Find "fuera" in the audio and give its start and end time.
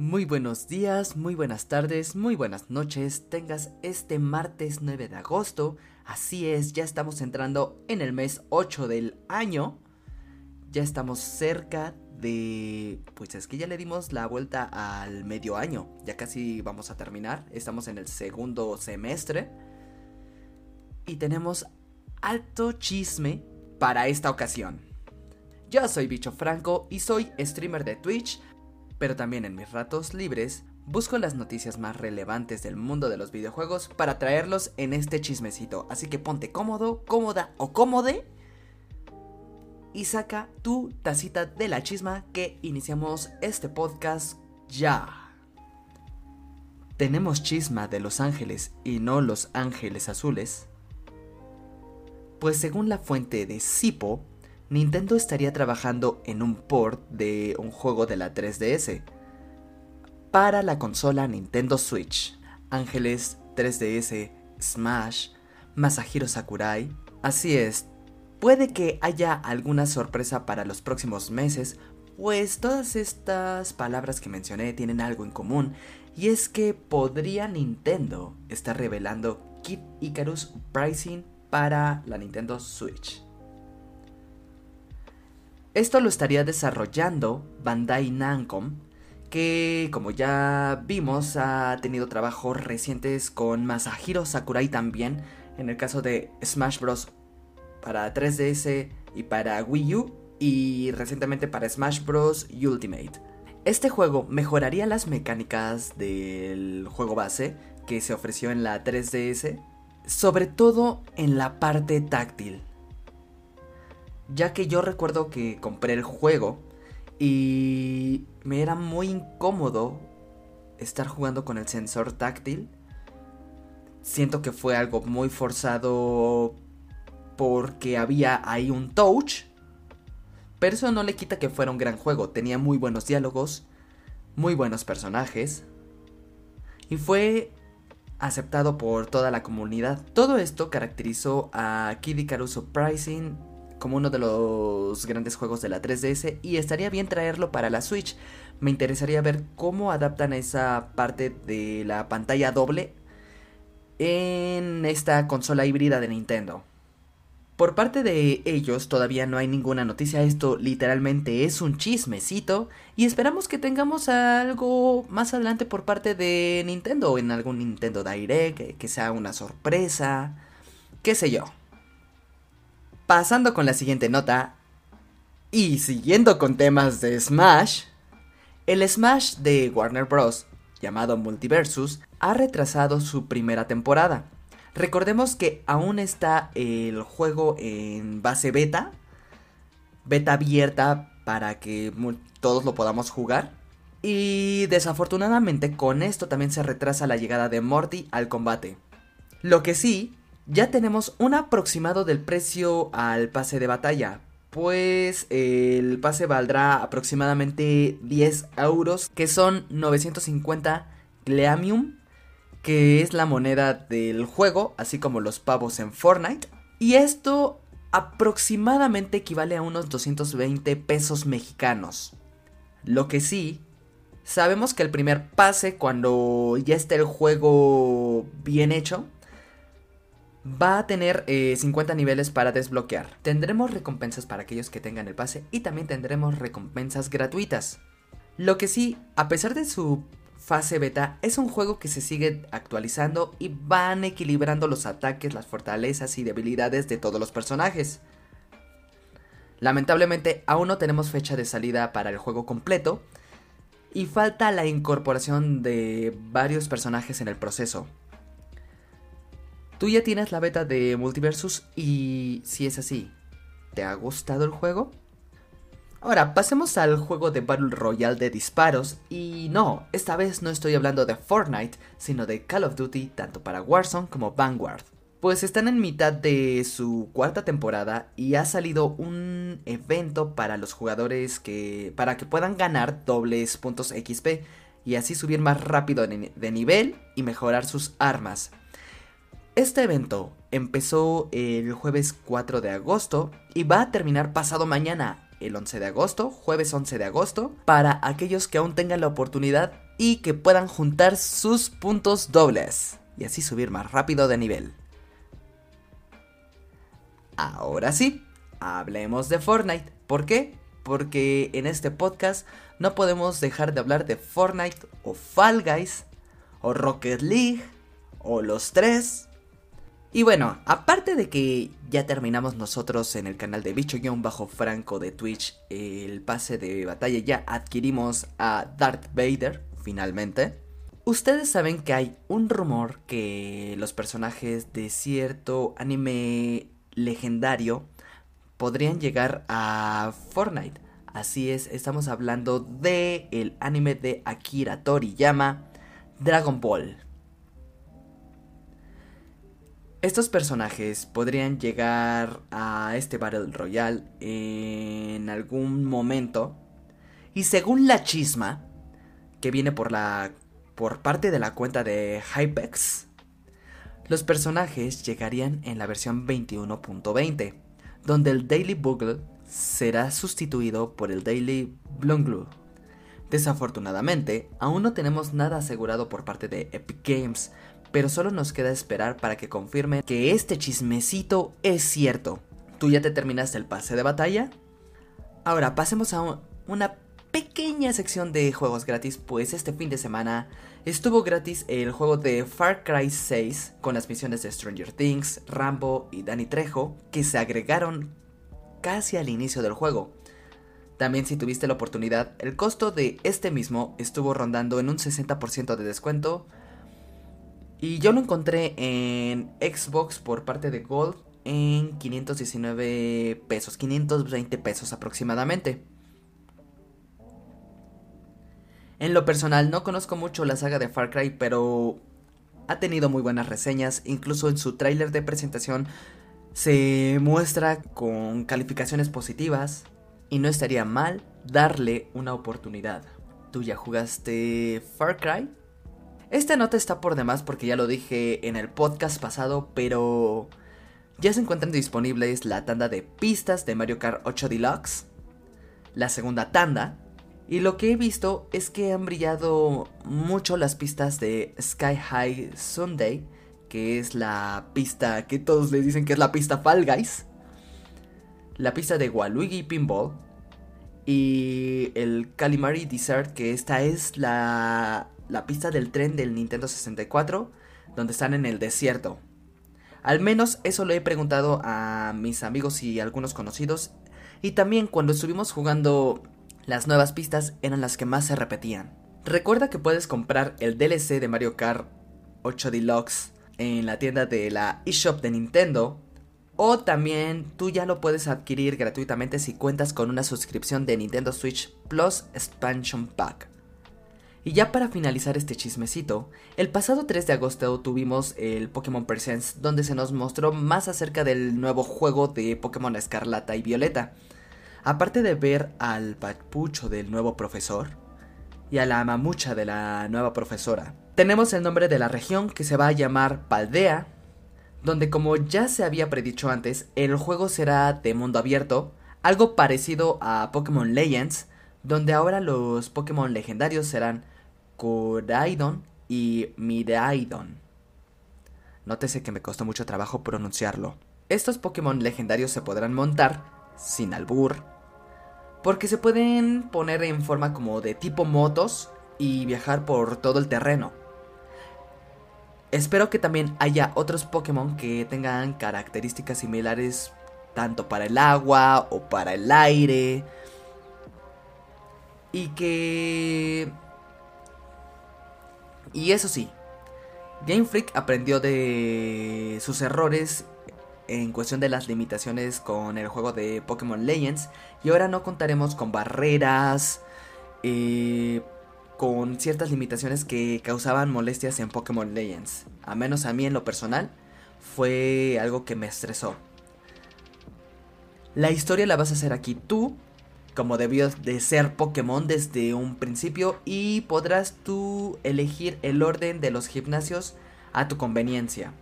131.50-131.70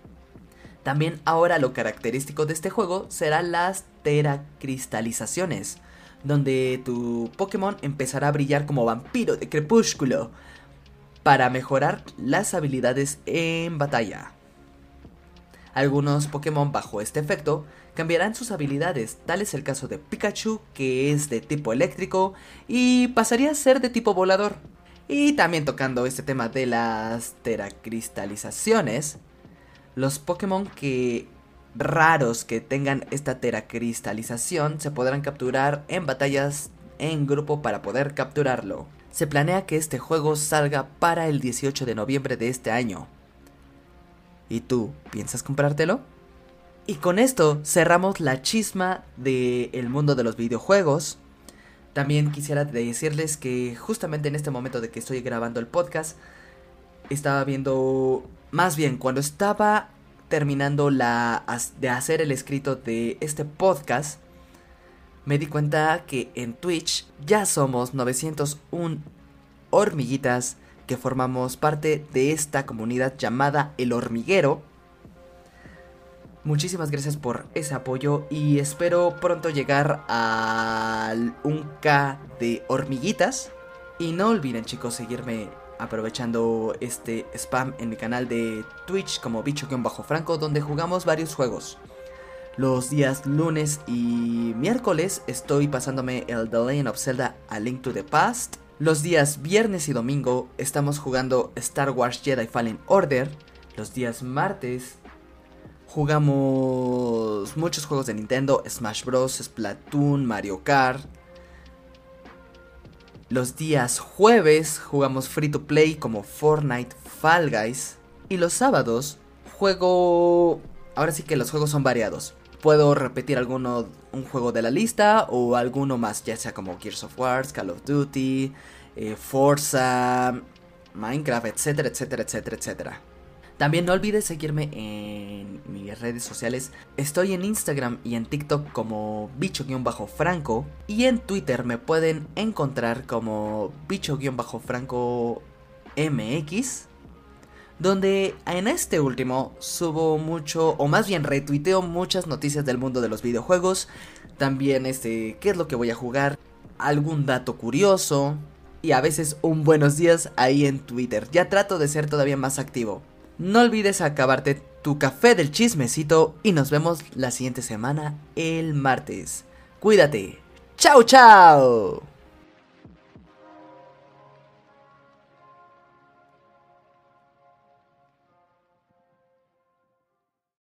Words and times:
También 0.83 1.21
ahora 1.25 1.59
lo 1.59 1.73
característico 1.73 2.47
de 2.47 2.55
este 2.55 2.71
juego 2.71 3.07
será 3.09 3.43
las 3.43 3.85
teracristalizaciones, 4.03 5.79
donde 6.25 6.81
tu 6.85 7.31
Pokémon 7.37 7.77
empezará 7.83 8.29
a 8.29 8.33
brillar 8.33 8.65
como 8.67 8.85
vampiro 8.85 9.37
de 9.37 9.49
crepúsculo. 9.49 10.31
para 11.29 11.51
mejorar 11.51 12.05
las 12.17 12.55
habilidades 12.55 13.19
en 13.27 13.77
batalla. 13.77 14.33
Algunos 15.79 16.27
Pokémon 16.27 16.73
bajo 16.73 17.01
este 17.01 17.21
efecto 17.21 17.65
cambiarán 17.95 18.35
sus 18.35 18.51
habilidades, 18.51 19.19
tal 19.27 19.43
es 19.43 19.55
el 19.55 19.63
caso 19.63 19.87
de 19.87 19.99
Pikachu, 19.99 20.61
que 20.75 21.13
es 21.13 21.31
de 21.31 21.41
tipo 21.41 21.73
eléctrico, 21.73 22.35
y 22.67 23.07
pasaría 23.07 23.53
a 23.53 23.55
ser 23.55 23.81
de 23.81 23.89
tipo 23.89 24.13
volador. 24.13 24.57
Y 25.07 25.35
también 25.35 25.65
tocando 25.65 26.05
este 26.05 26.25
tema 26.25 26.49
de 26.49 26.67
las 26.67 27.37
teracristalizaciones, 27.43 29.19
los 29.95 30.19
Pokémon 30.19 30.67
que 30.67 31.29
raros 31.77 32.45
que 32.45 32.61
tengan 32.61 33.07
esta 33.13 33.39
teracristalización 33.39 34.81
se 34.81 34.91
podrán 34.91 35.21
capturar 35.21 35.85
en 35.87 36.07
batallas 36.07 36.73
en 36.99 37.29
grupo 37.29 37.63
para 37.63 37.83
poder 37.83 38.15
capturarlo. 38.15 38.89
Se 39.13 39.29
planea 39.29 39.65
que 39.65 39.77
este 39.77 40.01
juego 40.01 40.35
salga 40.35 40.89
para 40.99 41.29
el 41.29 41.39
18 41.39 41.87
de 41.87 41.95
noviembre 41.95 42.37
de 42.37 42.49
este 42.49 42.73
año. 42.73 43.07
¿Y 44.49 44.61
tú 44.61 44.93
piensas 45.11 45.43
comprártelo? 45.43 46.01
Y 46.87 46.95
con 46.95 47.19
esto 47.19 47.61
cerramos 47.65 48.19
la 48.19 48.41
chisma 48.41 49.05
del 49.17 49.89
mundo 49.91 50.15
de 50.15 50.25
los 50.25 50.37
videojuegos. 50.37 51.19
También 51.93 52.33
quisiera 52.33 52.65
decirles 52.65 53.37
que 53.37 53.77
justamente 53.77 54.29
en 54.29 54.37
este 54.37 54.51
momento 54.51 54.81
de 54.81 54.91
que 54.91 55.01
estoy 55.01 55.21
grabando 55.21 55.61
el 55.61 55.67
podcast, 55.67 56.17
estaba 57.11 57.45
viendo, 57.45 58.25
más 58.51 58.77
bien 58.77 58.97
cuando 58.97 59.21
estaba 59.21 59.91
terminando 60.29 60.91
la, 60.91 61.45
de 61.79 61.89
hacer 61.89 62.21
el 62.21 62.33
escrito 62.33 62.77
de 62.77 63.19
este 63.21 63.45
podcast, 63.45 64.21
me 65.25 65.39
di 65.39 65.47
cuenta 65.47 66.05
que 66.07 66.31
en 66.35 66.55
Twitch 66.55 67.07
ya 67.27 67.45
somos 67.45 67.93
901 67.93 68.99
hormiguitas 69.71 70.57
que 70.89 70.97
formamos 70.97 71.57
parte 71.57 72.05
de 72.13 72.33
esta 72.33 72.67
comunidad 72.67 73.17
llamada 73.17 73.75
El 73.79 73.93
Hormiguero. 73.93 74.63
Muchísimas 76.43 76.91
gracias 76.91 77.17
por 77.17 77.47
ese 77.55 77.75
apoyo 77.75 78.27
y 78.31 78.59
espero 78.59 79.15
pronto 79.21 79.51
llegar 79.51 80.05
al 80.09 81.41
1K 81.45 82.19
de 82.41 82.65
hormiguitas. 82.67 83.53
Y 84.01 84.13
no 84.13 84.29
olviden 84.29 84.65
chicos 84.65 84.95
seguirme 84.95 85.49
aprovechando 85.79 86.75
este 86.81 87.27
spam 87.35 87.75
en 87.79 87.91
mi 87.91 87.97
canal 87.97 88.27
de 88.29 88.65
Twitch 88.87 89.21
como 89.21 89.43
bicho-franco 89.43 90.39
donde 90.39 90.61
jugamos 90.61 91.05
varios 91.05 91.35
juegos. 91.35 91.79
Los 92.57 92.91
días 92.91 93.27
lunes 93.27 93.81
y 93.87 94.55
miércoles 94.57 95.23
estoy 95.27 95.69
pasándome 95.69 96.25
el 96.29 96.49
The 96.49 96.59
Legend 96.59 96.89
of 96.89 96.99
Zelda 96.99 97.37
A 97.49 97.61
Link 97.61 97.83
to 97.83 97.93
the 97.93 98.03
Past. 98.03 98.57
Los 98.79 99.03
días 99.03 99.43
viernes 99.43 99.89
y 99.89 99.93
domingo 99.93 100.49
estamos 100.59 100.99
jugando 100.99 101.53
Star 101.57 101.91
Wars 101.91 102.21
Jedi 102.23 102.47
Fallen 102.47 102.79
Order. 102.87 103.31
Los 103.77 103.93
días 103.93 104.23
martes 104.23 104.97
jugamos 105.87 107.57
muchos 107.57 107.87
juegos 107.87 108.07
de 108.07 108.15
Nintendo, 108.15 108.63
Smash 108.69 109.05
Bros, 109.05 109.39
Splatoon, 109.43 110.25
Mario 110.25 110.63
Kart, 110.63 111.05
los 113.31 113.57
días 113.57 113.99
jueves 113.99 114.79
jugamos 114.79 115.29
free 115.29 115.51
to 115.51 115.65
play 115.67 115.97
como 115.97 116.23
Fortnite, 116.23 116.97
Fall 117.21 117.51
Guys. 117.51 117.97
Y 118.31 118.39
los 118.39 118.55
sábados 118.55 119.19
juego... 119.59 120.63
Ahora 120.95 121.13
sí 121.13 121.25
que 121.25 121.37
los 121.37 121.51
juegos 121.51 121.69
son 121.69 121.83
variados. 121.83 122.33
Puedo 122.63 122.95
repetir 122.95 123.37
alguno, 123.37 123.87
un 124.19 124.25
juego 124.25 124.53
de 124.53 124.63
la 124.63 124.71
lista 124.71 125.27
o 125.31 125.57
alguno 125.57 125.99
más, 125.99 126.25
ya 126.25 126.37
sea 126.37 126.53
como 126.53 126.79
Gears 126.79 127.05
of 127.05 127.19
War, 127.19 127.47
Call 127.53 127.71
of 127.71 127.85
Duty, 127.85 128.53
eh, 128.97 129.17
Forza, 129.17 130.41
Minecraft, 130.95 131.47
etcétera, 131.47 131.89
etcétera, 131.89 132.23
etcétera, 132.23 132.57
etcétera. 132.57 133.01
También 133.59 133.87
no 133.87 133.93
olvides 133.93 134.25
seguirme 134.25 134.71
en 134.73 135.61
mis 135.67 135.99
redes 136.01 136.23
sociales. 136.23 136.71
Estoy 136.97 137.33
en 137.33 137.45
Instagram 137.45 137.99
y 138.05 138.15
en 138.15 138.25
TikTok 138.25 138.71
como 138.73 139.31
bicho-franco. 139.37 140.65
Y 140.87 141.05
en 141.05 141.19
Twitter 141.19 141.65
me 141.65 141.77
pueden 141.77 142.29
encontrar 142.37 143.05
como 143.05 143.73
bicho-franco 143.89 145.43
MX. 145.97 146.88
Donde 147.79 148.35
en 148.47 148.67
este 148.67 149.01
último 149.01 149.55
subo 149.61 150.19
mucho, 150.19 150.71
o 150.79 150.89
más 150.89 151.07
bien 151.07 151.25
retuiteo 151.25 151.81
muchas 151.81 152.27
noticias 152.27 152.65
del 152.65 152.79
mundo 152.79 153.01
de 153.01 153.09
los 153.09 153.23
videojuegos. 153.23 153.89
También 154.37 154.87
este, 154.87 155.37
qué 155.41 155.51
es 155.51 155.57
lo 155.57 155.69
que 155.69 155.77
voy 155.77 155.91
a 155.91 155.95
jugar, 155.95 156.39
algún 156.79 157.27
dato 157.27 157.57
curioso. 157.57 158.37
Y 158.83 158.93
a 158.93 159.01
veces 159.01 159.37
un 159.43 159.65
buenos 159.65 159.97
días 159.97 160.31
ahí 160.37 160.67
en 160.67 160.79
Twitter. 160.79 161.29
Ya 161.31 161.49
trato 161.49 161.79
de 161.79 161.89
ser 161.89 162.09
todavía 162.09 162.37
más 162.37 162.59
activo. 162.59 163.03
No 163.39 163.61
olvides 163.61 164.01
acabarte 164.01 164.63
tu 164.83 164.99
café 164.99 165.35
del 165.35 165.51
chismecito 165.51 166.35
y 166.43 166.53
nos 166.53 166.71
vemos 166.71 167.01
la 167.15 167.31
siguiente 167.31 167.63
semana 167.63 168.19
el 168.37 168.75
martes. 168.75 169.45
Cuídate. 169.81 170.39
Chao, 170.77 171.03
chao. 171.03 172.08